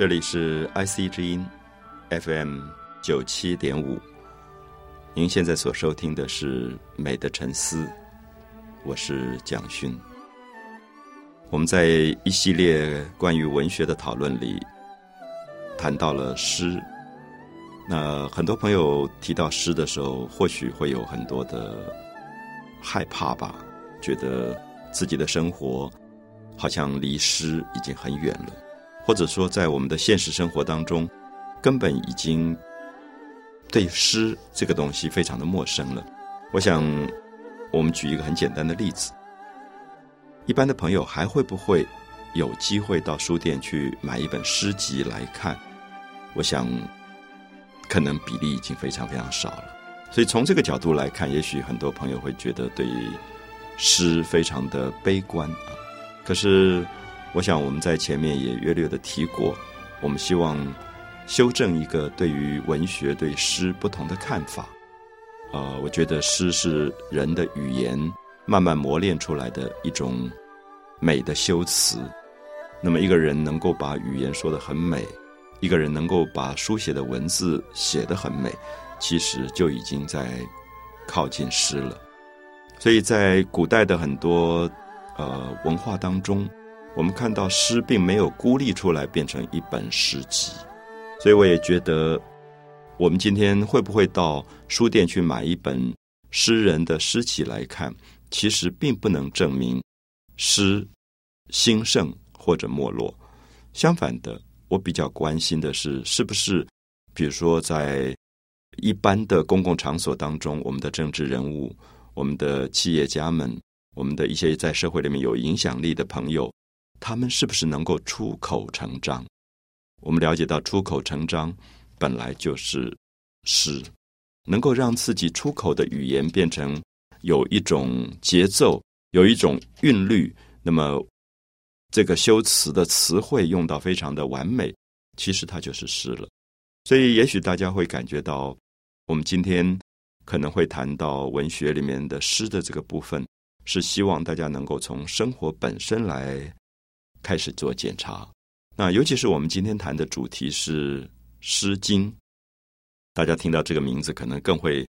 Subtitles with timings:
[0.00, 1.44] 这里是 IC 之音
[2.08, 2.60] FM
[3.02, 4.00] 九七点五，
[5.12, 7.84] 您现在所收听的是《美的沉思》，
[8.82, 9.94] 我是蒋勋。
[11.50, 14.58] 我们在一系列关于文学的讨论里
[15.76, 16.82] 谈到了诗，
[17.86, 21.94] 那很多朋友提到诗的时候，或许会有很多的
[22.80, 23.54] 害怕吧，
[24.00, 24.58] 觉得
[24.90, 25.92] 自己的生活
[26.56, 28.69] 好像离诗已经很远了。
[29.02, 31.08] 或者说，在我们的现实生活当中，
[31.60, 32.56] 根本已经
[33.70, 36.04] 对诗这个东西非常的陌生了。
[36.52, 36.84] 我想，
[37.72, 39.12] 我们举一个很简单的例子：
[40.46, 41.86] 一般的朋友还会不会
[42.34, 45.58] 有机会到书店去买一本诗集来看？
[46.34, 46.68] 我想，
[47.88, 49.64] 可能比例已经非常非常少了。
[50.12, 52.86] 所以从这个角度来看，也许很多朋友会觉得对
[53.76, 55.72] 诗非常的悲观啊。
[56.24, 56.86] 可是。
[57.32, 59.56] 我想我们在前面也约略的提过，
[60.00, 60.58] 我们希望
[61.28, 64.68] 修正一个对于文学对诗不同的看法。
[65.52, 67.96] 呃，我觉得诗是人的语言
[68.46, 70.28] 慢慢磨练出来的一种
[70.98, 71.98] 美的修辞。
[72.82, 75.06] 那么一个人能够把语言说得很美，
[75.60, 78.52] 一个人能够把书写的文字写得很美，
[78.98, 80.28] 其实就已经在
[81.06, 81.96] 靠近诗了。
[82.78, 84.68] 所以在古代的很多
[85.16, 86.48] 呃文化当中。
[87.00, 90.52] 我们看到诗并没有孤立出来变成一本诗集，
[91.18, 92.20] 所以我也觉得，
[92.98, 95.90] 我们今天会不会到书店去买一本
[96.30, 97.90] 诗人的诗集来看，
[98.30, 99.82] 其实并不能证明
[100.36, 100.86] 诗
[101.48, 103.18] 兴盛或者没落。
[103.72, 104.38] 相反的，
[104.68, 106.66] 我比较关心的是，是不是
[107.14, 108.14] 比如说在
[108.82, 111.74] 一般的公共场所当中，我们的政治人物、
[112.12, 113.58] 我们的企业家们、
[113.96, 116.52] 我们的一些在社会里面有影响力的朋友。
[117.00, 119.24] 他们是不是能够出口成章？
[120.02, 121.52] 我们了解到，出口成章
[121.98, 122.94] 本来就是
[123.44, 123.82] 诗，
[124.44, 126.80] 能够让自己出口的语言变成
[127.22, 130.34] 有一种节奏，有一种韵律。
[130.62, 131.04] 那么，
[131.90, 134.74] 这个修辞的词汇用到非常的完美，
[135.16, 136.28] 其实它就是诗了。
[136.84, 138.56] 所以，也许大家会感觉到，
[139.06, 139.78] 我们今天
[140.24, 143.26] 可能会谈到文学里面的诗的这个部分，
[143.64, 146.54] 是希望大家能够从生活本身来。
[147.22, 148.28] 开始做检查，
[148.76, 151.02] 那尤其是我们今天谈的主题是
[151.40, 152.10] 《诗经》，
[153.12, 154.86] 大家听到这个名字可能更会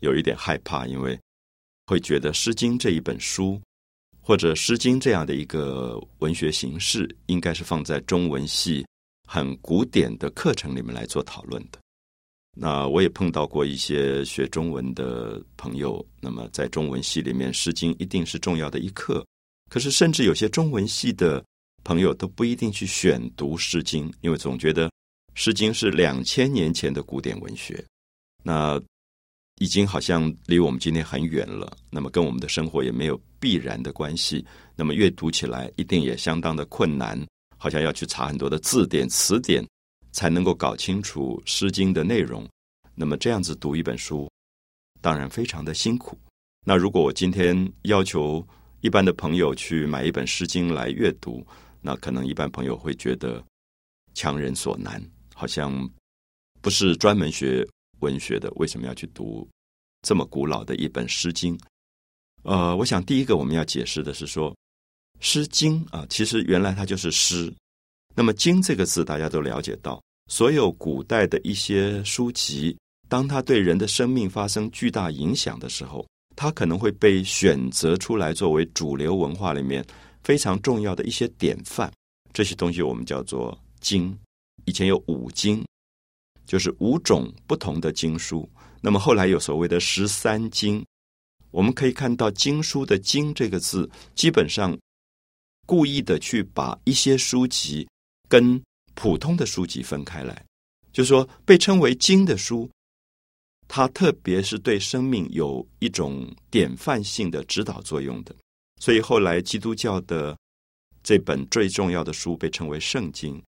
[0.00, 1.18] 有一点害怕，因为
[1.86, 3.60] 会觉得《诗经》这一本书
[4.20, 8.86] 或者《诗经》这样的一个文学形式，应该是放在中文系
[9.26, 11.78] 很古典的课程里面来做讨论的。
[12.54, 19.26] 那我也碰到过一些学中文的朋友，那么在中文系里面，《诗经》一定是重要的一课，
[19.68, 21.44] 可是甚至有些中文系的。
[21.84, 24.88] 朋友都不一定去选读《诗经》，因为总觉得
[25.34, 27.84] 《诗经》是两千年前的古典文学，
[28.42, 28.80] 那
[29.58, 31.76] 已经好像离我们今天很远了。
[31.90, 34.44] 那么跟我们的生活也没有必然的关系。
[34.74, 37.20] 那么阅读起来一定也相当的困难，
[37.58, 39.64] 好像要去查很多的字典、词典，
[40.10, 42.48] 才能够搞清楚《诗经》的内容。
[42.94, 44.30] 那么这样子读一本书，
[45.00, 46.18] 当然非常的辛苦。
[46.64, 48.46] 那如果我今天要求
[48.80, 51.46] 一般的朋友去买一本《诗经》来阅读，
[51.82, 53.44] 那可能一般朋友会觉得
[54.14, 55.02] 强人所难，
[55.34, 55.90] 好像
[56.60, 57.66] 不是专门学
[57.98, 59.46] 文学的，为什么要去读
[60.02, 61.58] 这么古老的一本《诗经》？
[62.44, 64.50] 呃，我想第一个我们要解释的是说，
[65.18, 67.52] 《诗经》啊，其实原来它就是诗。
[68.14, 72.76] 那么“经”这个字，大家都了解到，所有古代的一些书籍，
[73.08, 76.06] 当它对人的生命发生巨大影响的时候，
[76.36, 79.84] 它可能会被选择出来作为主流文化里面。
[80.22, 81.92] 非常重要的一些典范，
[82.32, 84.16] 这些东西我们叫做经。
[84.64, 85.64] 以前有五经，
[86.46, 88.48] 就是五种不同的经书。
[88.80, 90.84] 那么后来有所谓的十三经，
[91.50, 94.78] 我们可以看到经书的“经”这个字，基本上
[95.66, 97.88] 故意的去把一些书籍
[98.28, 98.60] 跟
[98.94, 100.44] 普通的书籍分开来，
[100.92, 102.70] 就是说被称为经的书，
[103.66, 108.34] 它特别是对生命有一种典范性的指导作用的。
[108.82, 110.36] 所以后来基督教的
[111.04, 113.40] 这本最重要的书被称为圣经，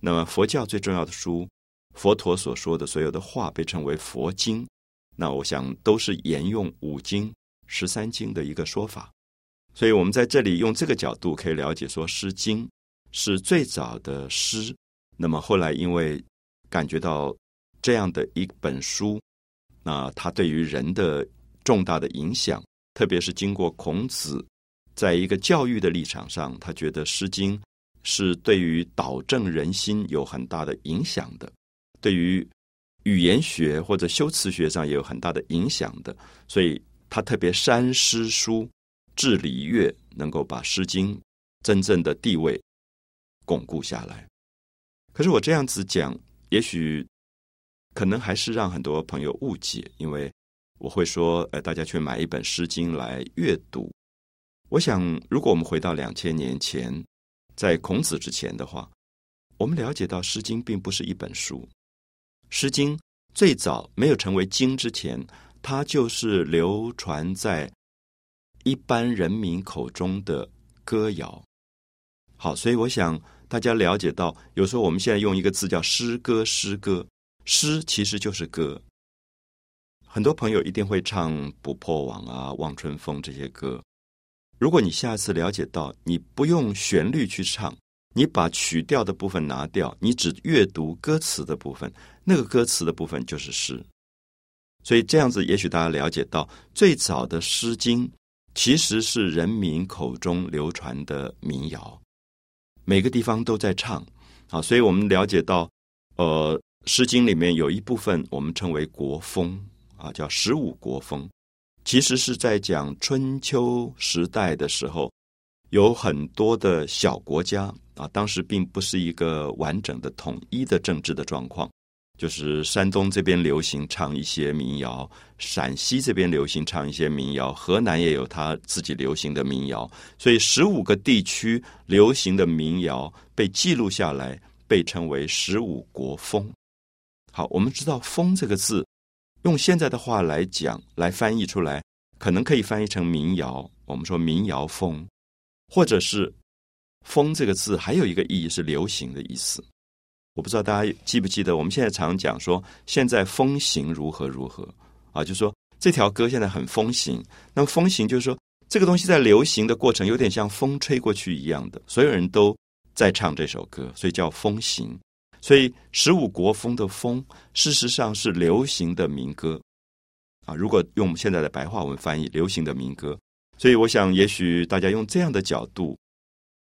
[0.00, 1.48] 那么佛教最重要的书，
[1.94, 4.66] 佛陀所说的所有的话被称为佛经。
[5.14, 7.32] 那我想都是沿用五经、
[7.68, 9.08] 十三经的一个说法。
[9.74, 12.66] 所以我们在这里用这个角度可以了解说，《诗经》
[13.12, 14.74] 是最早的诗。
[15.16, 16.20] 那么后来因为
[16.68, 17.32] 感觉到
[17.80, 19.20] 这样的一本书，
[19.84, 21.24] 那它对于人的
[21.62, 22.60] 重大的影响，
[22.94, 24.44] 特别是经过孔子。
[24.94, 27.56] 在一个教育的立场上，他觉得《诗经》
[28.02, 31.50] 是对于导正人心有很大的影响的，
[32.00, 32.46] 对于
[33.04, 36.14] 语言学或者修辞学上也有很大的影响的，
[36.46, 38.68] 所以他特别删诗书、
[39.16, 41.14] 治礼乐，能够把《诗经》
[41.62, 42.60] 真正的地位
[43.46, 44.26] 巩固下来。
[45.12, 46.18] 可是我这样子讲，
[46.50, 47.06] 也许
[47.94, 50.30] 可能还是让很多朋友误解，因为
[50.78, 53.90] 我会说，呃，大家去买一本《诗经》来阅读。
[54.70, 57.04] 我想，如果我们回到两千年前，
[57.56, 58.88] 在孔子之前的话，
[59.58, 61.68] 我们了解到《诗经》并不是一本书，
[62.50, 62.96] 《诗经》
[63.34, 65.20] 最早没有成为经之前，
[65.60, 67.68] 它就是流传在
[68.62, 70.48] 一般人民口中的
[70.84, 71.42] 歌谣。
[72.36, 73.20] 好，所以我想。
[73.50, 77.04] 大家了解到，有时候我们现在用一个字叫“诗歌”，诗歌，
[77.44, 78.80] 诗其实就是歌。
[80.06, 83.82] 很多朋友一定会唱《不破网》啊，《望春风》这些歌。
[84.60, 87.74] 如果你下次了解到，你不用旋律去唱，
[88.14, 91.90] 你把曲调的部分拿掉，你只阅读歌词的部分，
[92.24, 93.82] 那个歌词的部分就是诗。
[94.84, 98.06] 所以这样子，也许大家了解到，最早的《诗经》
[98.54, 101.98] 其实是人民口中流传的民谣。
[102.84, 104.06] 每个地方都在唱，
[104.50, 105.70] 啊，所以我们了解到，
[106.16, 106.54] 呃，
[106.90, 109.58] 《诗经》里面有一部分我们称为国风，
[109.96, 111.26] 啊，叫十五国风，
[111.90, 115.12] 其实是在讲春秋时代的时候，
[115.70, 117.62] 有很多的小国家，
[117.96, 121.68] 啊，当时并不是一个完整的统一的政治的状况。
[122.16, 136.48] 就是山东这边流行唱一些民谣，陕西这边流行唱一些民谣，河南也有他自己流行的民谣，所以十五个地区流行的民谣被记录下来，被称为十五国风。
[137.32, 138.86] 好，我们知道“风”这个字，
[139.42, 141.82] 用现在的话来讲，来翻译出来，
[142.18, 143.68] 可能可以翻译成民谣。
[143.86, 145.06] 我们说民谣风，
[145.68, 146.32] 或者是
[147.06, 149.64] “风”这个字，还有一个意义是流行的意思。
[150.34, 154.68] 我不知道大家记不记得，我们现在常讲说，现在风行如何如何
[155.12, 155.24] 啊？
[155.24, 157.22] 就说这条歌现在很风行。
[157.52, 158.38] 那么风行就是说，
[158.68, 162.56] 这个东西在流行的过程，有点像风吹过去一样的，所有人都
[162.94, 164.96] 在唱这首歌，所以叫风行。
[165.40, 169.60] 所以十五国风的风，事实上是流行的民歌
[170.46, 170.54] 啊。
[170.54, 173.18] 如果用我们现在的白话文翻译，流行的民歌。
[173.58, 175.96] 所以我想，也许大家用这样的角度，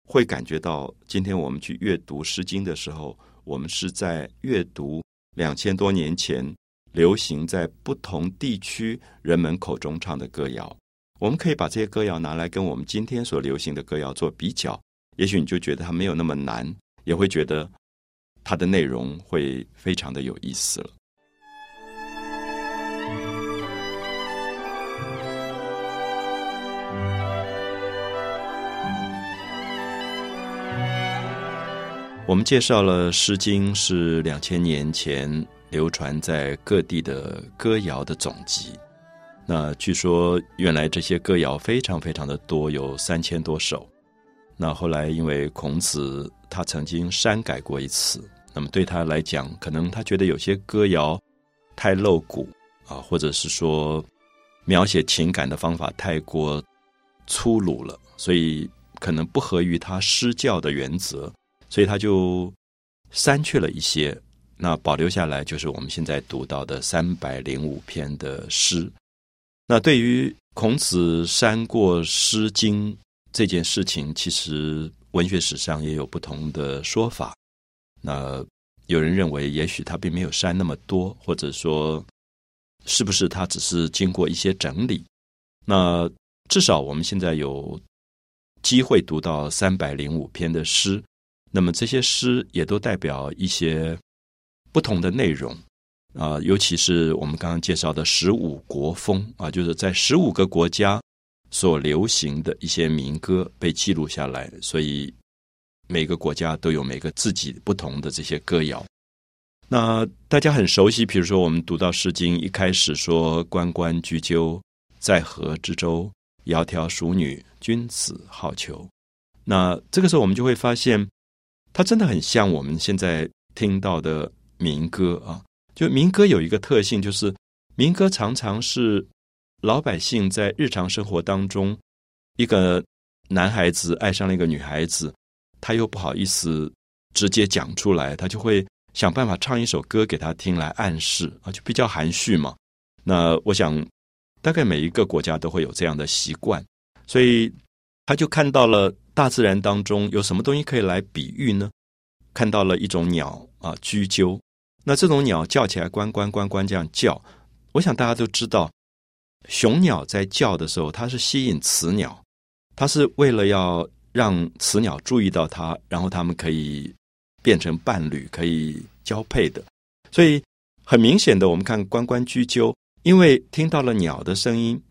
[0.07, 3.17] 会感觉到今天我们去阅读《诗经》的时候。
[3.45, 5.03] 我们是在阅读
[5.35, 6.55] 两千多年前
[6.93, 10.73] 流行在不同地区人们口中唱的歌谣，
[11.19, 14.81] 我们可以把这些歌谣拿来跟我们今天所流行的歌谣做比较，
[15.17, 16.73] 也许你就觉得它没有那么难，
[17.03, 17.69] 也会觉得
[18.43, 20.89] 它的内容会非常的有意思了。
[32.25, 38.71] 我们介绍了《诗经》是两千年前流传在各地的歌谣的总集。
[39.45, 43.87] 那据说原来这些歌谣非常非常的多，有三千多首。
[44.55, 48.23] 那后来因为孔子他曾经删改过一次，
[48.53, 51.21] 那么对他来讲，可能他觉得有些歌谣
[51.75, 52.47] 太露骨
[52.87, 54.03] 啊，或者是说
[54.65, 56.63] 描写情感的方法太过
[57.27, 58.69] 粗鲁了，所以
[58.99, 61.31] 可能不合于他诗教的原则。
[61.69, 62.53] 所以他就
[63.09, 64.15] 删去了一些，
[64.57, 68.87] 那保留下来就是我们现在读到的三百零五篇的诗。
[69.67, 72.93] 那对于孔子删过《诗经》
[73.31, 77.33] 这件事情，其实文学史上也有不同的说法。
[78.05, 78.45] 那
[78.87, 82.05] 有人认为，也许他并没有删那么多，或者说，
[82.85, 85.01] 是不是他只是经过一些整理？
[85.65, 86.09] 那
[86.49, 87.79] 至少我们现在有
[88.61, 91.01] 机会读到三百零五篇的诗。
[91.49, 93.97] 那么这些诗也都代表一些
[94.73, 95.55] 不同的内容
[96.15, 101.01] 啊，尤其是我们刚刚介绍的十五国风啊，就是在十五个国家
[101.51, 105.13] 所流行的一些民歌被记录下来，所以
[105.87, 108.85] 每个国家都有每个自己不同的这些歌谣。
[109.67, 114.61] 那大家很熟悉，比如说我们读到《诗经》一开始说“关关雎鸠，
[114.99, 116.11] 在河之洲，
[116.45, 118.87] 窈窕淑女，君子好逑”。
[119.45, 121.07] 那这个时候我们就会发现。
[121.75, 125.41] 它真的很像我们现在听到的民歌啊！
[125.73, 127.33] 就民歌有一个特性，就是
[127.73, 129.03] 民歌常常是
[129.63, 131.75] 老百姓在日常生活当中，
[132.37, 132.83] 一个
[133.27, 135.11] 男孩子爱上了一个女孩子，
[135.63, 136.69] 他又不好意思
[137.13, 142.53] 直接讲出来，他就会想办法唱一首歌给他听来暗示啊，就比较含蓄嘛。
[143.05, 143.73] 那我想，
[144.41, 146.61] 大概每一个国家都会有这样的习惯，
[147.07, 147.49] 所以
[148.05, 151.71] 他就看到了大自然当中有什么东西可以来比喻呢？
[152.33, 154.37] 看到了一种鸟啊，雎鸠。
[154.83, 157.23] 那这种鸟叫起来，关关关关这样叫。
[157.71, 158.69] 我想大家都知道，
[159.47, 162.21] 雄鸟在叫的时候，它是吸引雌鸟，
[162.75, 166.93] 它是为了要让雌鸟注意到它，然后它们可以
[167.41, 169.61] 变成伴侣，可以交配的。
[170.11, 170.41] 所以
[170.85, 174.81] 很明显的，我们看关关雎鸠，因为听到了鸟的声音，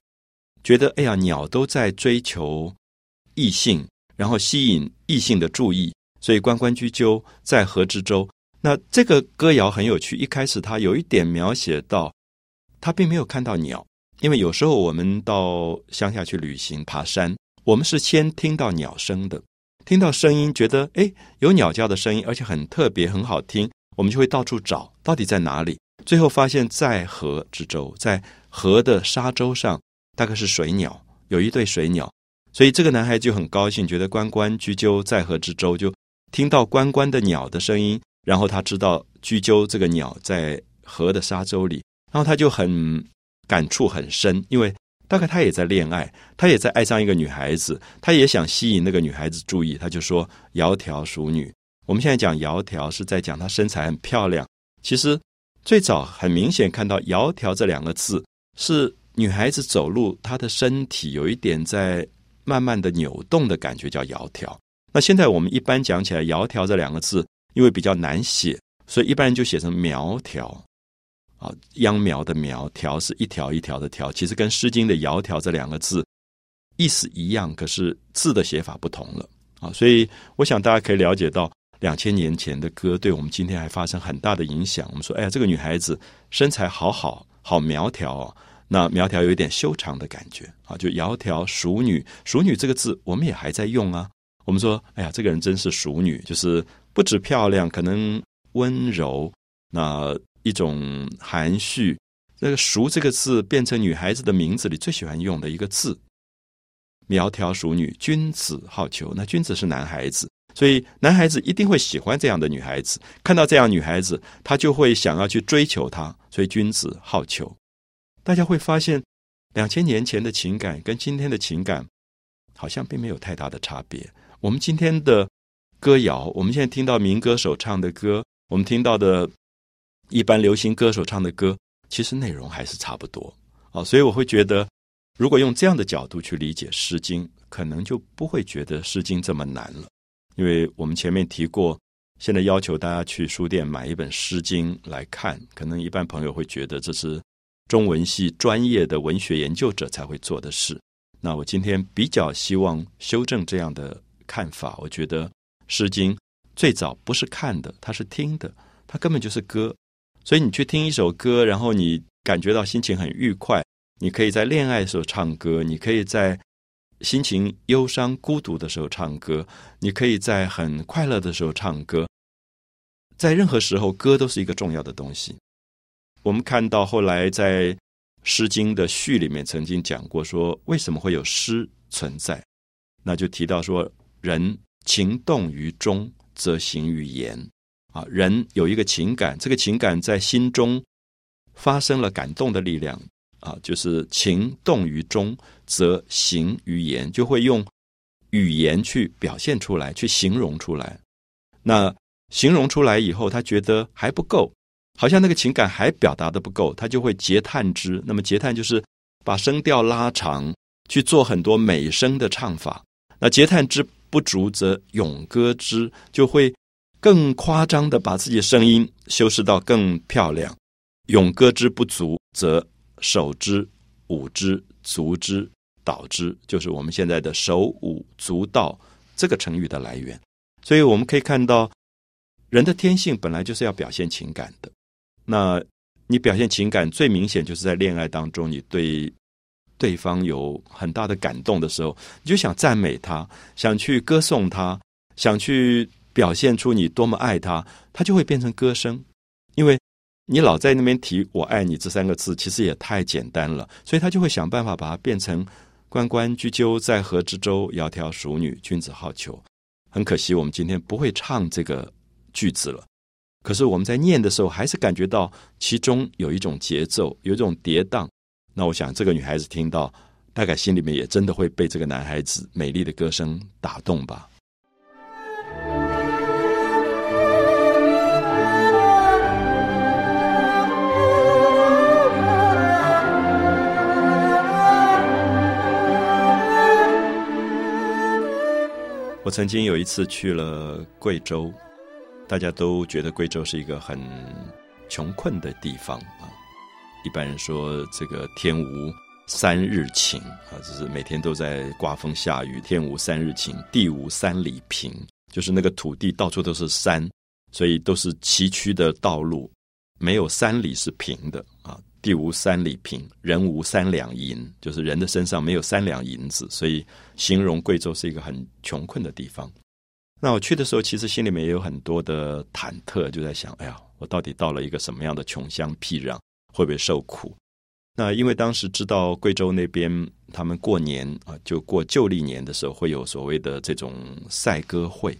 [0.64, 2.74] 觉得哎呀，鸟都在追求
[3.34, 3.86] 异性，
[4.16, 8.28] 然后吸引异性的注意，所以关关雎鸠，在河之洲。
[8.60, 12.12] 那这个歌谣很有趣，一开始它有一点描写到，
[12.80, 13.84] 他并没有看到鸟，
[14.20, 19.40] 因为有时候我们到乡下去旅行、爬山，我们是先听到鸟声的，
[19.84, 25.78] 听到声音，觉得哎有鸟叫的声音，而且很特别、很好听，我们就会到处找，到底在哪里？
[26.04, 29.80] 最后发现，在河之洲，在河的沙洲上，
[30.16, 32.12] 大概是水鸟，有一对水鸟，
[32.52, 35.94] 所以这个男孩就很高兴，觉得关关雎鸠，在河之洲，就
[36.32, 38.00] 听到关关的鸟的声音。
[38.24, 43.04] 然后他知道雎鸠这个鸟在河的沙洲里，然后他就很
[43.48, 44.72] 感触很深，因为
[45.12, 51.52] 大概他也在恋爱，他也在爱上一个女孩子，他也想吸引那个女孩子注意，他就说“窈窕淑女”。
[51.84, 54.48] 我们现在讲“窈窕”是在讲她身材很漂亮，
[54.82, 55.20] 其实
[55.66, 58.24] 最早很明显看到“窈窕”这两个字
[58.58, 62.08] 是女孩子走路，她的身体有一点在
[62.44, 64.56] 慢慢的扭动的感觉，叫窈窕。
[64.94, 67.26] 那现在我们一般讲起来“窈窕”这两个字。
[67.54, 70.64] 因为比较难写，所以一般人就写成苗条
[71.42, 76.06] 啊，秧苗的苗条是一条一条的条，其实跟《诗经》的窈窕这两个字
[76.76, 79.28] 意思一样，可是字的写法不同了
[79.60, 79.72] 啊。
[79.72, 84.86] 所以我想大家可以了解到，两千年前的歌对我们今天还发生很大的影响。
[84.90, 85.98] 我们说，哎呀，这个女孩子
[86.30, 88.36] 身材好好，好苗条哦。
[88.68, 94.08] 那苗条有一点修长的感觉啊，就窈窕淑女，淑女这个字我们也还在用啊。
[94.44, 96.64] 我们说，哎呀，这个人真是淑女，就是。
[96.94, 98.22] 不止漂亮，可能
[98.52, 99.32] 温柔，
[99.70, 101.98] 那一种含蓄。
[102.38, 105.98] 那个“熟”这个字变成女孩子的名字里最喜欢用的一个字。
[107.06, 109.12] 苗条淑女，君子好逑。
[109.14, 113.00] 那君子是男孩子，所以男孩子一定会喜欢这样的女孩子。
[113.22, 116.16] 看到这样女孩子，他就会想要去追求她。
[116.30, 117.54] 所以君子好逑。
[118.22, 119.02] 大家会发现，
[119.54, 121.86] 两千年前的情感跟今天的情感
[122.56, 124.12] 好像并没有太大的差别。
[124.40, 125.28] 我们今天的。
[125.80, 129.28] 歌谣，我们现在听到民歌手唱的歌，我们听到的
[130.08, 131.56] 一般流行歌手唱的歌，
[131.88, 133.32] 其实内容还是差不多
[133.70, 133.82] 啊。
[133.82, 134.68] 所以我会觉得，
[135.18, 139.88] 如果用这样的角度去理解《诗经》，可能就不会觉得《诗经》这么难了。
[140.36, 141.78] 因为我们前面提过，
[142.18, 147.20] 现在要求大家去书店买一本《诗经》来看，可能一般朋友会觉得这是
[147.68, 150.78] 中文系专业的文学研究者才会做的事。
[151.20, 155.30] 那我今天比较希望修正这样的看法，我觉得。
[155.74, 156.14] 《诗经》
[156.54, 158.52] 最早不是看的，它是听的，
[158.86, 159.74] 它根本就是歌。
[160.24, 163.62] 所以你去听一首歌，然后你感觉到心情很愉快。
[164.00, 166.38] 你可以在恋爱的时候唱歌，你可以在
[167.00, 169.46] 心情忧伤、孤独的时候唱歌，
[169.80, 172.08] 你可以在很快乐的时候唱歌。
[173.16, 175.36] 在任何时候，歌都是一个重要的东西。
[176.22, 177.74] 我们看到后来在
[178.22, 182.42] 《诗经》的序里面曾经讲过，说为什么会有诗存在？
[183.02, 184.58] 那就提到说人。
[184.84, 187.48] 情动于中，则行于言。
[187.92, 190.82] 啊，人有一个情感，这个情感在心中
[191.54, 193.00] 发生了感动的力量。
[193.40, 197.64] 啊，就是情动于中，则行于言，就会用
[198.30, 200.98] 语言去表现出来，去形容出来。
[201.62, 201.92] 那
[202.30, 204.52] 形容出来以后，他觉得还不够，
[204.96, 208.00] 好像那个情感还表达的不够，他就会截叹之。
[208.06, 208.82] 那么截叹就是
[209.24, 210.54] 把声调拉长，
[210.88, 212.84] 去做很多美声的唱法。
[213.18, 213.84] 那截叹之。
[214.12, 216.54] 不足则咏歌之，就会
[217.02, 220.56] 更夸张的把自己的声音修饰到更漂亮。
[221.08, 222.64] 咏歌之不足，则
[223.00, 223.68] 手之、
[224.06, 225.50] 舞之、足之、
[225.82, 228.78] 蹈之，就是我们现在的手舞足蹈
[229.16, 230.18] 这个成语的来源。
[230.62, 231.68] 所以我们可以看到，
[232.48, 234.70] 人的天性本来就是要表现情感的。
[235.24, 235.60] 那
[236.06, 239.12] 你表现情感最明显就是在恋爱当中，你对。
[239.78, 244.80] 对方有很大的感动的时候，你就想赞美他，想去歌颂他，
[245.16, 249.04] 想去表现出你多么爱他，他就会变成歌声。
[249.54, 249.78] 因为
[250.26, 255.44] 你老在那边提“我爱你”这三个字，其实也太简单了，所以他就会想办法把它变成
[255.88, 259.38] “关关雎鸠，在河之洲，窈窕淑女，君子好逑”。
[259.90, 261.92] 很可惜，我们今天不会唱这个
[262.32, 262.82] 句子了。
[263.44, 268.08] 可是我们在念的时候，还是感觉到其中有一种节奏，有一种跌宕。
[268.54, 269.92] 那我想，这个女孩子听到，
[270.32, 274.28] 大概心里面也真的会被这个男孩子美丽的歌声打动吧。
[289.24, 291.52] 我曾经有一次去了贵州，
[292.26, 294.00] 大家都觉得贵州是一个很
[294.88, 296.26] 穷困的地方啊。
[297.04, 298.66] 一般人说这个天无
[299.28, 304.92] 三日晴啊，就是每天都在刮风下雨；天无三日晴，地无三里平，
[305.32, 307.08] 就是那个土地到处都是山，
[307.52, 309.48] 所以都是崎岖的道路，
[310.00, 311.44] 没有三里是平的。
[312.02, 319.50] 地无三里平，人无三两银，就是人的身上没有三两银子，所以形容贵州是一个很穷困的地方。
[320.20, 326.18] 那我去的时候，其实心里面也有很多的忐忑，就在想：哎呀，我到底到了一个什么样的穷乡僻壤，
[326.52, 327.34] 会不会受苦？
[327.94, 333.94] 那因为当时知道贵州那边他们过年啊，就过旧历年的时候会有所谓的这种
[334.28, 335.16] 赛歌会，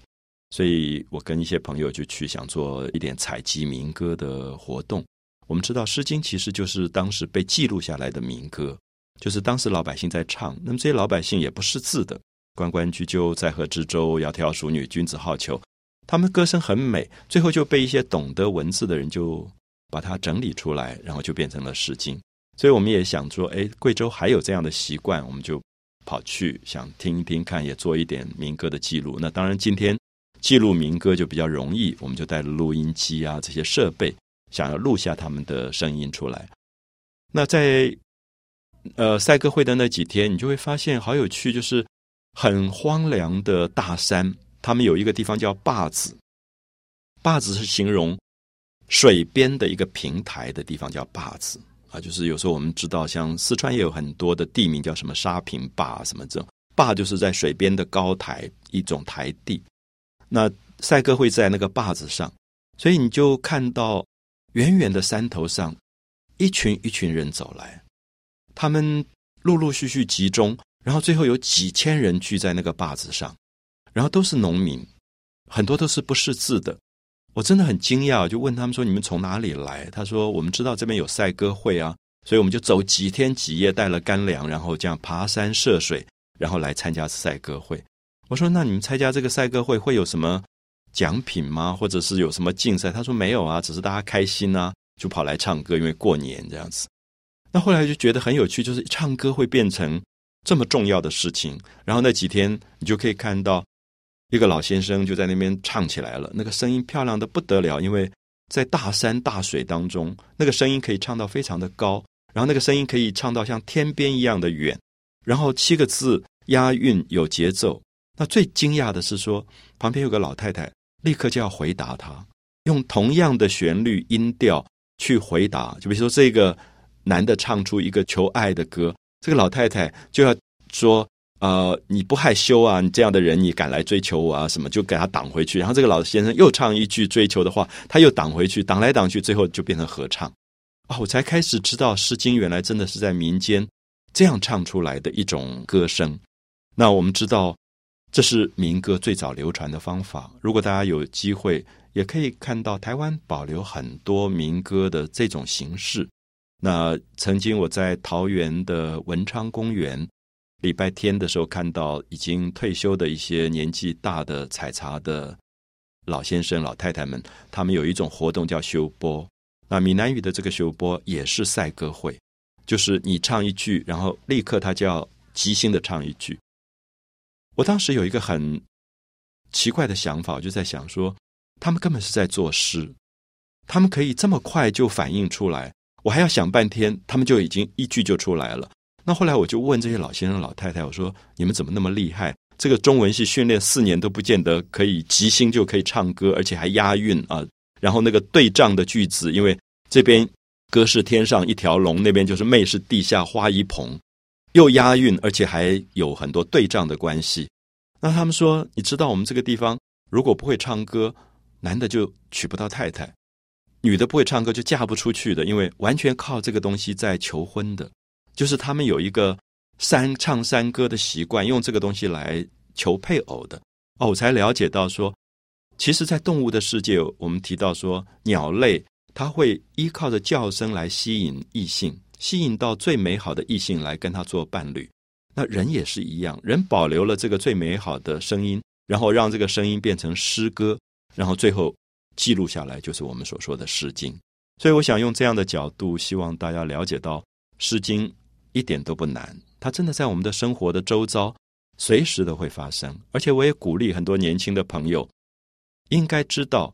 [0.50, 5.04] 所以我跟一些朋友就去想做一点采集民歌的活动。
[5.46, 8.78] 我们知道《诗经》其实就是当时被记录下来的民歌，
[9.20, 10.56] 就是当时老百姓在唱。
[10.62, 12.18] 那么这些老百姓也不识字的
[12.54, 15.60] ，“关关雎鸠，在河之洲，窈窕淑女，君子好逑。”
[16.06, 19.48] 他们歌声很美，最后就被一些懂得文字的人就
[19.90, 22.16] 把它整理出来，然后就变成了《诗经》。
[22.56, 25.62] 所以我们也想说，哎，贵州还有这样的习惯，我们就
[26.04, 29.18] 跑去想听一听看，也做一点民歌的记录。
[29.20, 29.96] 那当然，今天
[30.40, 34.14] 记录民歌就比较容易，我们就带了录音机啊这些设备。
[34.52, 36.48] 想要录下他们的声音出来，
[37.32, 37.96] 那在
[38.96, 41.84] 呃赛歌会的那几天，你就会发现好有趣，就是
[42.34, 46.14] 很荒凉的大山，他们有一个地方叫坝子，
[47.22, 48.18] 坝子是形容
[48.88, 51.58] 水边的一个平台的地方，叫坝子
[51.90, 51.98] 啊。
[51.98, 59.62] 就是有时候我们知道，像四川也有很多的地名叫什么沙坪坝什么这种坝，就是在水边的高台一种台地。
[60.28, 62.30] 那赛歌会在那个坝子上，
[62.76, 64.04] 所以你就看到。
[64.52, 65.74] 远远的山头上，
[66.36, 67.82] 一群一群人走来，
[68.54, 69.04] 他们
[69.42, 73.34] 陆陆续续集中，然后最后有几千人聚在那个坝子上，
[73.92, 74.84] 然后都是农民，
[75.50, 76.76] 很多都是不识字的。
[77.34, 86.06] 我真的很惊讶，就问他们说：“你们从哪里来？”他说：“我们知道这边有赛歌会啊，所以我们就走几天几夜，带了干粮，然后这样爬山涉水，
[86.38, 87.82] 然后来参加赛歌会。”
[88.28, 90.42] 我说：“那你们参加这个赛歌会会有什么？”
[90.92, 91.74] 奖品吗？
[91.74, 92.90] 或者是有什么竞赛？
[92.92, 96.86] 他说没有啊，只是大家开心啊，就跑来唱歌，因为过年这样子。
[97.50, 100.00] 那后来就觉得很有趣，就是唱歌会变成
[100.46, 101.58] 这么重要的事情。
[101.84, 103.64] 然后那几天，你就可以看到
[104.30, 108.10] 一个老先生就在那边唱起来了，那个声音漂亮的不得了，因为
[108.48, 112.02] 在大山大水当中，那个声音可以唱到非常的高，
[112.32, 114.78] 然后那个声音可以唱到像天边一样的远，
[115.24, 117.80] 然后七个字押韵有节奏。
[118.18, 119.46] 那最惊讶的是说，
[119.78, 120.70] 旁边有个老太太。
[121.02, 122.24] 立刻就要回答他，
[122.64, 124.64] 用同样的旋律音调
[124.98, 125.76] 去回答。
[125.80, 126.56] 就比如说，这个
[127.04, 130.34] 男的唱出一个求爱的歌，这个老太太就要
[130.72, 131.06] 说
[131.40, 132.80] ：“呃，你不害羞啊？
[132.80, 134.46] 你这样的人，你敢来追求我啊？
[134.46, 135.58] 什么？”就给他挡回去。
[135.58, 140.32] 然后这个老先生又唱一句追求的话，他又挡回去，挡来挡去，最后就变成合唱。
[140.86, 143.66] 啊，我才开始知道《诗经》原来真的是在民间
[144.12, 146.18] 这样唱出来的一种歌声。
[146.76, 147.56] 那我们知道。
[148.12, 150.30] 这是民歌最早流传的方法。
[150.42, 156.06] 如果大家有机会，也可以看到台湾保留很多民歌的这种形式。
[156.60, 160.06] 那曾经我在桃园的文昌公园，
[160.60, 165.36] 礼拜天的时候看到已经退休的一些年纪大的采茶的
[166.04, 167.20] 老先生、老太太们，
[167.50, 169.26] 他们有一种活动叫修波。
[169.68, 172.18] 那闽南语的这个修波也是赛歌会，
[172.66, 176.38] 就是你唱一句，然后立刻他就要即兴的唱一句。
[177.54, 178.60] 我当时有一个很
[179.52, 181.14] 奇怪的想法，我就在想说，
[181.60, 182.90] 他们根本是在作诗，
[183.66, 188.70] 他们可以这么快就反应出来，我还要想半天，他们就已经一句就出来了。
[189.04, 192.34] 那后来我就问这些老先生、老太太，我说：“你们怎么那么厉害？
[192.56, 197.44] 这个中文系训练四年都不见得可以即兴就可以唱歌，而且还押韵啊！
[197.80, 199.58] 然后那个对仗的句子，因为
[199.90, 200.26] 这边
[200.70, 203.98] 歌是天上一条龙，那边就是妹是地下花一蓬。”
[204.52, 207.48] 又押韵，而且还有很多对仗的关系。
[208.00, 209.78] 那他们说，你知道我们这个地方，
[210.10, 211.14] 如果不会唱歌，
[211.60, 213.06] 男的就娶不到太太；
[213.80, 217.90] 女的不会唱歌就嫁不出去的，因为完全靠这个东西在求婚的。
[218.34, 219.38] 就是他们有一个
[219.78, 223.60] 山唱山歌的习惯，用这个东西来求配偶的。
[224.00, 225.14] 哦，我才了解到说，
[225.78, 228.84] 其实，在动物的世界，我们提到说，鸟类
[229.14, 231.96] 它会依靠着叫声来吸引异性。
[232.22, 234.88] 吸引到最美好的异性来跟他做伴侣，
[235.34, 240.78] 那人也是一样，人保留了这个最美好的声音，然后让这个声音变成诗歌，
[241.16, 241.74] 然后最后
[242.14, 244.12] 记录下来，就是我们所说的《诗经》。
[244.62, 247.18] 所以，我想用这样的角度，希望大家了解到，
[247.58, 248.08] 《诗经》
[248.52, 251.34] 一点都不难，它真的在我们的生活的周遭，
[251.76, 252.96] 随时都会发生。
[253.10, 255.08] 而且，我也鼓励很多年轻的朋友，
[255.88, 256.72] 应该知道，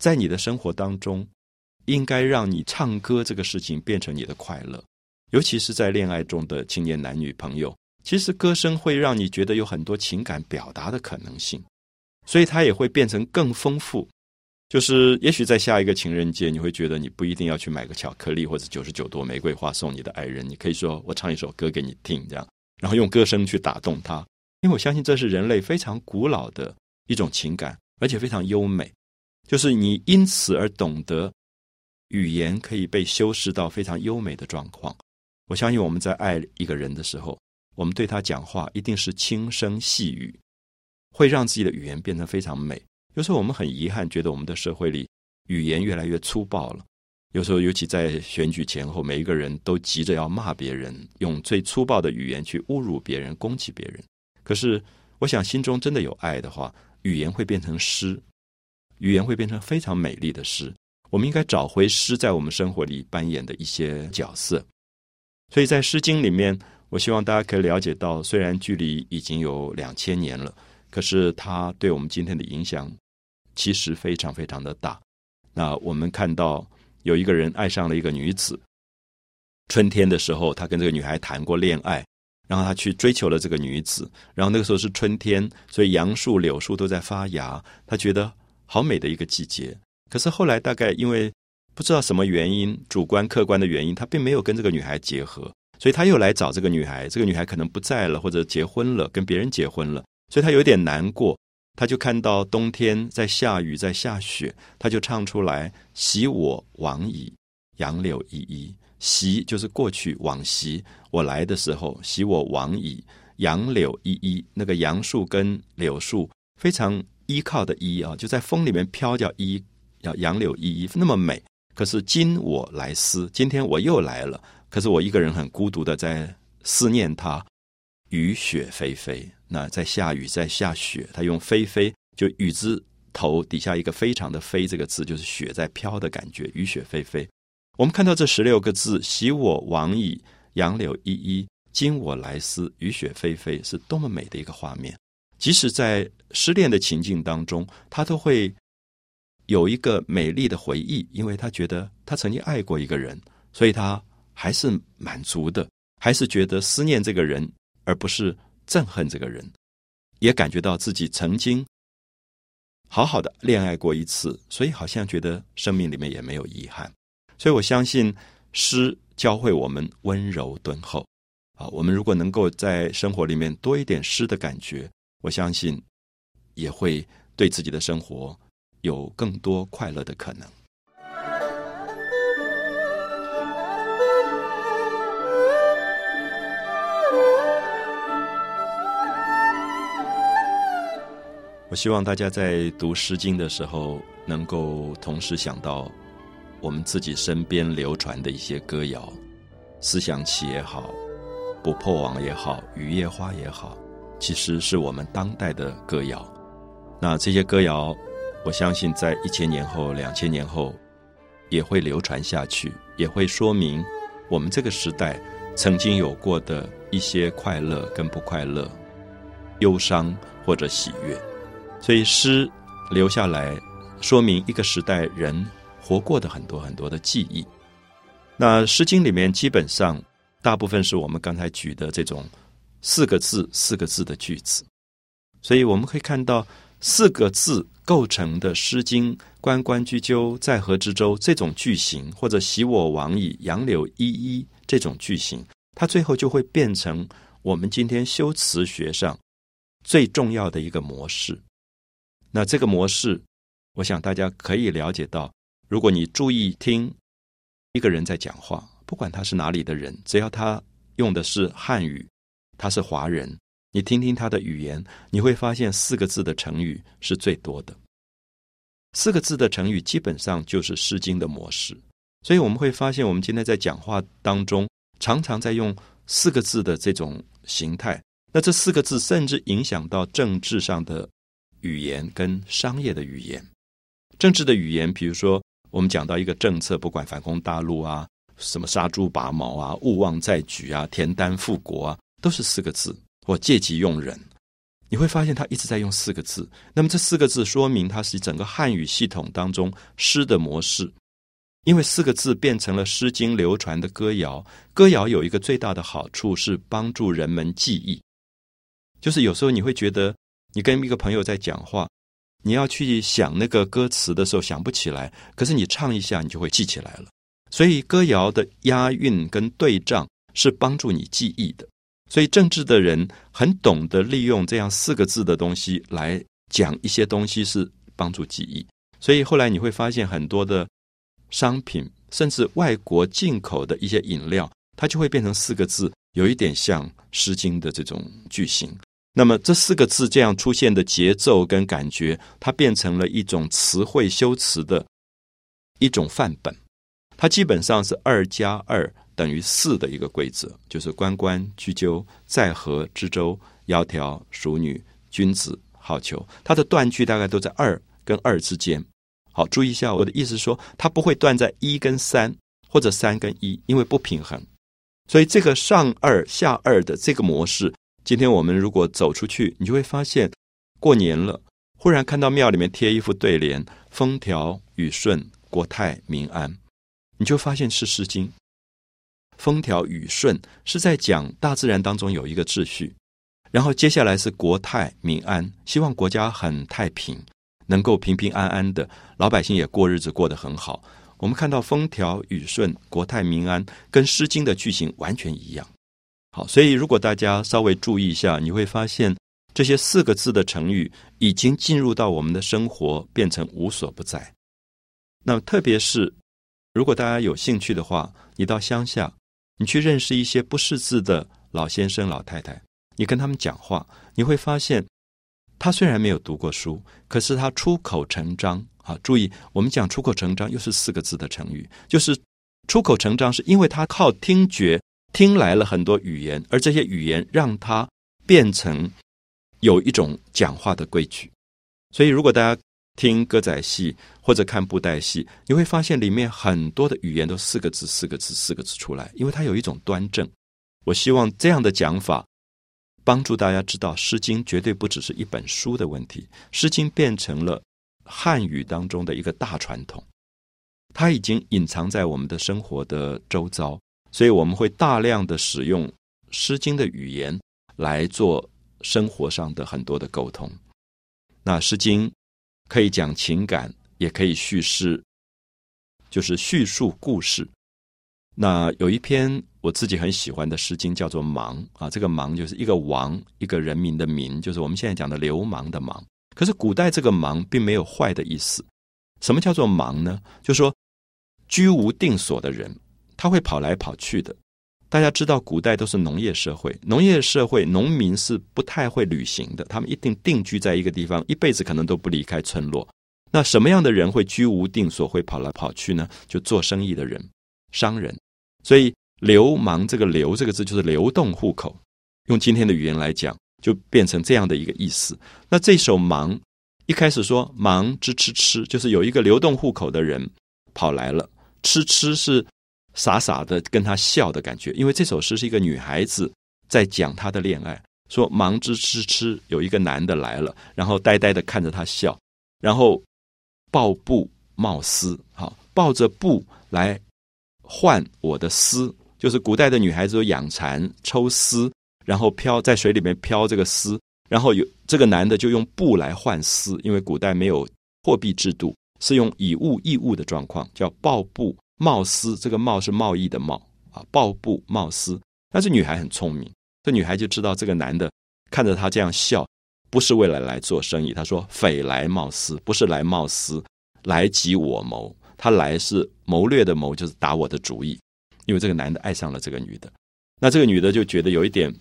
[0.00, 1.24] 在你的生活当中，
[1.86, 4.82] 应该让你唱歌这个事情变成你的快乐。
[5.30, 11.62] 尤其是在恋爱中的青年男女朋友，其实歌声会让你觉得有很多情感表达的可能性，
[12.26, 14.08] 所以它也会变成更丰富。
[14.68, 22.48] 就是也许在下一个情人节，你会觉得你不一定要去买个巧克力或者九十九朵玫瑰花送你的爱人，你可以说我唱一首歌给你听，这样，
[22.80, 24.24] 然后用歌声去打动他。
[24.62, 26.74] 因为我相信这是人类非常古老的
[27.08, 28.90] 一种情感，而且非常优美。
[29.46, 31.30] 就是你因此而懂得
[32.08, 34.94] 语言可以被修饰到非常优美的状况。
[35.48, 37.38] 我相信我们在爱一个人的时候，
[37.74, 40.34] 我们对他讲话一定是轻声细语，
[41.10, 42.80] 会让自己的语言变得非常美。
[43.14, 45.08] 有时候我们很遗憾，觉得我们的社会里
[45.48, 46.84] 语言越来越粗暴了。
[47.32, 54.02] 有时候，尤其在选举前后，每一个人都急着要骂别人，用最粗暴的语言去侮辱别人、攻击别人。
[54.44, 54.80] 可是，
[55.18, 58.20] 我想心中真的有爱的话，语言会变成诗，
[58.98, 60.72] 语言会变成非常美丽的诗。
[61.14, 64.66] 我们应该找回诗在我们生活里扮演的一些角色。
[65.52, 70.52] 所以在《诗经》里面，我希望大家可以了解到，虽然距离已经有两千年了，
[70.90, 72.90] 可是它对我们今天的影响
[73.54, 75.00] 其实非常非常的大。
[75.52, 76.68] 那我们看到
[77.04, 78.58] 有一个人爱上了一个女子，
[79.68, 82.04] 春天的时候，他跟这个女孩谈过恋爱，
[82.48, 88.32] 然后他去追求了这个女子，然后那个时候是春天，所以杨树、柳树都在发芽，他觉得
[88.66, 89.78] 好美的一个季节。
[90.14, 91.32] 可是后来大概因为
[91.74, 97.08] 不知道什么原因，主观客观的原因，他并没有跟这个女孩结合，所以他又来找这个女孩。
[97.08, 101.36] 这个女孩可能不在了，或者结婚了，跟别人结婚了，所以他有点难过。
[101.76, 107.34] 他就看到冬天在下雨，在下雪，他就唱出来：“昔我往矣，
[107.78, 113.02] 杨柳依依。”昔就是过去往昔，我来的时候，昔我往矣，
[113.38, 114.44] 杨柳依依。
[114.54, 119.60] 那个杨树跟柳树非常依靠的依啊，就在风里面飘，叫依，
[120.04, 121.42] 叫杨柳依依，那么美。
[121.74, 124.40] 可是今我来思，今天我又来了。
[124.68, 127.44] 可是我一个人很孤独的在思念他。
[128.10, 131.08] 雨雪霏霏，那在下雨，在下雪。
[131.12, 132.80] 他用霏霏，就雨字
[133.12, 136.48] 头底下一个非常的霏这个字，就是雪在飘的感觉。
[136.54, 137.26] 雨雪霏霏，
[137.76, 144.96] 我们看到这十六个字：昔我往矣，杨柳依依；今我来思，雨雪霏霏，是多么美的一个画面。
[145.38, 148.54] 即使在失恋的情境当中，他都会。
[149.46, 153.20] 有一个美丽的回忆，因为他觉得他曾经爱过一个人，
[153.52, 154.02] 所以他
[154.32, 155.68] 还是满足的，
[156.00, 157.46] 还是觉得思念这个人，
[157.84, 159.44] 而不是憎恨这个人，
[160.20, 161.64] 也感觉到自己曾经
[162.88, 166.90] 好好的恋爱过一次，所以好像觉得生命里面也没有遗憾。
[167.36, 168.14] 所以我相信
[168.52, 171.06] 诗教会我们温柔敦厚
[171.58, 175.80] 啊，我们如果能够在生活里面多一点诗的感觉，我相信
[176.54, 178.38] 也会对自己的生活。
[178.84, 180.46] 有更多快乐的可能。
[191.70, 195.90] 我希望大家在读《诗经》的时候，能够同时想到
[196.60, 199.00] 我们自己身边流传的一些歌谣，
[199.80, 200.90] 《思想起》也好，
[201.62, 203.78] 《不破网》也好，《雨夜花》也好，
[204.20, 206.22] 其实是我们当代的歌谣。
[207.00, 207.96] 那这些歌谣。
[208.44, 210.74] 我相信，在一千年后、两千年后，
[211.48, 213.82] 也会流传下去，也会说明
[214.28, 215.18] 我们这个时代
[215.56, 218.70] 曾经有过的一些快乐跟不快乐、
[219.60, 221.18] 忧伤或者喜悦。
[221.80, 222.50] 所以，诗
[222.90, 223.58] 留下来，
[224.02, 225.46] 说明一个时代人
[225.80, 227.46] 活过的很多很多的记忆。
[228.36, 230.02] 那《诗经》里面基本上
[230.42, 232.24] 大部分是我们刚才举的这种
[232.82, 234.66] 四个字、四个字的句子，
[235.40, 236.46] 所以我们可以看到
[236.84, 237.66] 四个字。
[237.86, 245.44] 构成的《诗经》“关关雎鸠，在河之洲”这种句型，或者“昔我往矣，杨柳依依”这种句型，
[245.74, 247.06] 它最后就会变成
[247.42, 249.18] 我们今天修辞学上
[249.82, 251.38] 最重要的一个模式。
[252.30, 253.20] 那这个模式，
[253.74, 255.30] 我想大家可以了解到，
[255.68, 256.90] 如果你注意听
[257.74, 260.58] 一个人在讲话，不管他是哪里的人，只要他
[260.96, 262.08] 用的是汉语，
[262.56, 263.38] 他是华人。
[263.74, 267.74] 你听听他的语言，你会发现四个字的成语是最多的。
[268.92, 271.76] 四个字的成语基本上就是《诗经》的模式，
[272.22, 274.68] 所以我们会发现，我们今天在讲话当中，
[275.00, 275.74] 常常在用
[276.06, 278.00] 四个字的这种形态。
[278.32, 281.08] 那这四个字甚至影响到政治上的
[281.62, 283.44] 语言跟商业的语言。
[284.20, 288.06] 政治的语言，比如说我们讲到一个政策，不管反攻大陆啊，
[288.36, 294.16] 什么杀猪拔毛啊，勿忘在举啊，田单复国啊，都是四个字，或借机用人。
[294.88, 296.48] 你会发现他一直在用四个字。
[296.72, 300.88] 那么这四个字说明它是整个汉语系统当中诗的模式。
[301.64, 308.00] 因为四个字变成了《诗经》流传的歌谣，歌谣有一个最大的好处是帮助人们记忆。
[309.00, 310.14] 就是有时候你会觉得，
[310.52, 311.88] 你跟一个朋友在讲话，
[312.42, 317.06] 你要去想那个歌词的时候想不起来，可是你唱一下，你就会记起来了。
[317.50, 321.66] 所以歌谣的押韵跟对仗是帮助你记忆的。
[322.14, 328.64] 所以政治的人很懂得利用这样四个字的东西来讲一些东西，是帮助记忆。
[329.00, 330.64] 所以后来你会发现很多的。
[331.30, 338.72] 商品甚至外国进口的一些饮料，它就会变成四个字，有一点像《诗经》的这种句型。
[339.14, 344.86] 那么这四个字这样出现的节奏跟感觉，它变成了一种词汇修辞的
[345.80, 346.56] 一种范本。
[347.16, 356.24] 它基本上是二加二等于四的一个规则，就是关关雎鸠，在河之洲，窈窕淑女，君子好逑。
[356.42, 358.84] 它的断句大概都在二跟二之间。
[359.32, 362.34] 好，注意一下，我的意思说，它不会断在一跟三，
[362.68, 364.40] 或者三跟一，因为不平衡。
[365.08, 367.74] 所以这个上二下二的这个模式，
[368.04, 370.30] 今天我们如果走出去，你就会发现，
[370.80, 371.40] 过年了，
[371.78, 376.56] 忽然看到庙里面贴一副对联：“风调雨顺，国泰民安。”
[377.18, 378.26] 你就发现是《诗经》。
[379.38, 382.94] 风调雨顺是在讲大自然当中有一个秩序，
[383.50, 387.20] 然后接下来是国泰民安，希望国家很太平。
[387.66, 390.82] 能够平平安安的，老百姓也过日子过得很好。
[391.16, 395.66] 我们看到风调雨顺、国泰民安，跟《诗经》的句型完全一样。
[396.32, 399.16] 好，所以如果大家稍微注意一下，你会发现
[399.54, 404.34] 这些四个字的成语已经进入到我们的生活，变成无所不在。
[405.24, 406.12] 那特别是
[406.74, 409.10] 如果大家有兴趣的话，你到乡下，
[409.58, 412.60] 你去认识一些不识字的老先生、老太太，
[412.96, 414.84] 你跟他们讲话，你会发现。
[415.56, 418.98] 他虽然没有读过书，可是他出口成章啊！
[419.04, 422.14] 注意，我们讲出口成章又是四个字的成语，就是
[422.66, 427.88] 出口成章，是因为他靠听觉听来了很多语言，而这些语言让他
[428.26, 428.90] 变成
[429.60, 431.30] 有一种讲话的规矩。
[431.92, 432.60] 所以，如果大家
[432.96, 440.28] 听歌仔戏或者看布袋戏，你会发现里面很多的语言都四个字、四个字、四个字出来，因为它有一种端正。
[440.84, 442.24] 我希望这样的讲法。
[443.06, 447.62] 帮助大家知道，《诗经》绝对不只是一本书的问题，《诗经》变成了
[448.02, 450.02] 汉语当中的一个大传统，
[450.94, 453.78] 它已经隐藏在我们的生活的周遭，
[454.10, 455.86] 所以我们会大量的使用
[456.30, 457.38] 《诗经》的语言
[457.76, 458.48] 来做
[458.80, 460.50] 生活上的很多的沟通。
[461.42, 462.08] 那《诗经》
[462.68, 465.02] 可以讲情感，也可以叙事，
[466.10, 467.48] 就是叙述故事。
[468.36, 471.88] 那有一篇我自己很喜欢的诗经，叫做《盲》啊。
[471.88, 476.04] 这个“盲”就是一个王，一个人民的“民”，就是我们现在讲的流氓的“氓”。
[476.34, 478.64] 可是古代这个“氓”并没有坏的意思。
[479.20, 480.20] 什么叫做“氓”呢？
[480.42, 480.74] 就说
[481.46, 482.76] 居无定所的人，
[483.16, 484.34] 他会跑来跑去的。
[484.94, 492.88] 大家知道，古代都是农业社会，农业社会农民是不太会旅行的，他们一定定居在一个地方，一辈子可能都不离开村落。
[493.32, 496.08] 那什么样的人会居无定所，会跑来跑去呢？
[496.28, 497.20] 就做生意的人，
[497.72, 498.16] 商人。
[498.62, 501.76] 所以“流氓”这个“流”这个字就是流动户口，
[502.28, 505.18] 用今天的语言来讲，就变成这样的一个意思。
[505.48, 506.38] 那这首“忙”
[506.86, 510.30] 一开始说“忙之吃吃”，就是有一个流动户口的人
[510.72, 511.28] 跑来了
[511.64, 512.46] ，“吃吃”是
[512.94, 516.32] 傻傻的跟他笑的感觉，因为这首诗是一个女孩子
[516.68, 522.18] 在讲她的恋爱，说“忙之痴痴”，有一个男的来了，然后呆呆的看着她笑，
[522.60, 523.02] 然后
[523.70, 526.98] 抱布冒丝，好抱着布来。
[527.66, 531.72] 换我的丝，就是古代的女孩子有养蚕、抽丝，
[532.04, 537.66] 然后漂在水里面漂这个丝，然后有这个男的就用布来换丝，因为古代没有
[538.02, 542.36] 货币制度，是用以物易物的状况，叫抱布贸丝。
[542.36, 543.60] 这个贸是贸易的贸
[543.90, 545.20] 啊，抱布贸丝。
[545.50, 546.50] 但是女孩很聪明，
[546.82, 548.10] 这女孩就知道这个男的
[548.50, 549.46] 看着她这样笑，
[549.90, 551.12] 不是为了来做生意。
[551.14, 553.62] 他说：“匪来冒丝，不是来冒丝，
[554.02, 557.98] 来及我谋。”他来是谋略的谋，就是打我的主意，
[558.46, 559.92] 因为这个男的爱上了这个女的，
[560.40, 561.74] 那这个女的就觉得有一点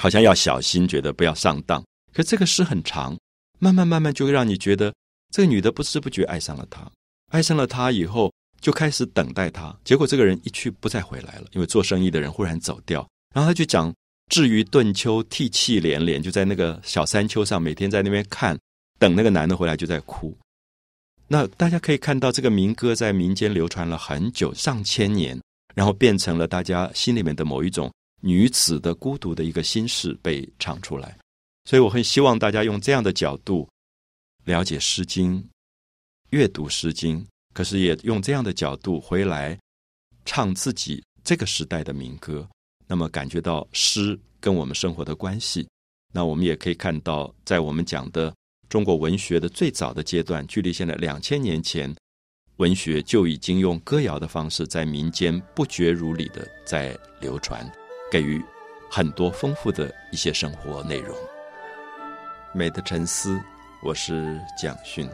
[0.00, 1.82] 好像要小心，觉得不要上当。
[2.12, 3.18] 可这个诗很长，
[3.58, 4.94] 慢慢慢慢就会让你觉得
[5.32, 6.88] 这个女的不知不觉爱上了他，
[7.30, 13.94] 爱上了他以后就开始等待他，结果这个人一去不再回来了，因为做生意的人忽然走掉，然后他就讲
[14.28, 18.58] 至于顿丘涕泣连连，就在那个小山丘上，每天在那边看，
[18.98, 20.36] 等那个男的回来就在哭。
[21.28, 25.40] 那大家可以看到，这个民歌在民间流传了很久，上千年，
[25.74, 31.16] 然后变成了大家心里面的某一种女子的孤独的一个心事被唱出来。
[31.64, 33.68] 所以我很希望大家用这样的角度
[34.44, 35.42] 了解《诗经》，
[36.30, 37.18] 阅读《诗经》，
[37.56, 39.58] 可是也用这样的角度回来
[40.26, 42.46] 唱自己这个时代的民歌。
[42.86, 45.66] 那么感觉到诗跟我们生活的关系，
[46.12, 48.30] 那我们也可以看到，在我们讲的
[48.68, 51.96] 中国文学的最早的阶段，距离现在两千年前，
[52.58, 57.66] 文学就已经用歌谣的方式在民间不绝如缕的在流传，
[58.12, 58.44] 给予
[58.90, 61.16] 很多丰富的一些生活内容。
[62.54, 63.40] 美的沉思，
[63.82, 65.08] 我是蒋勋。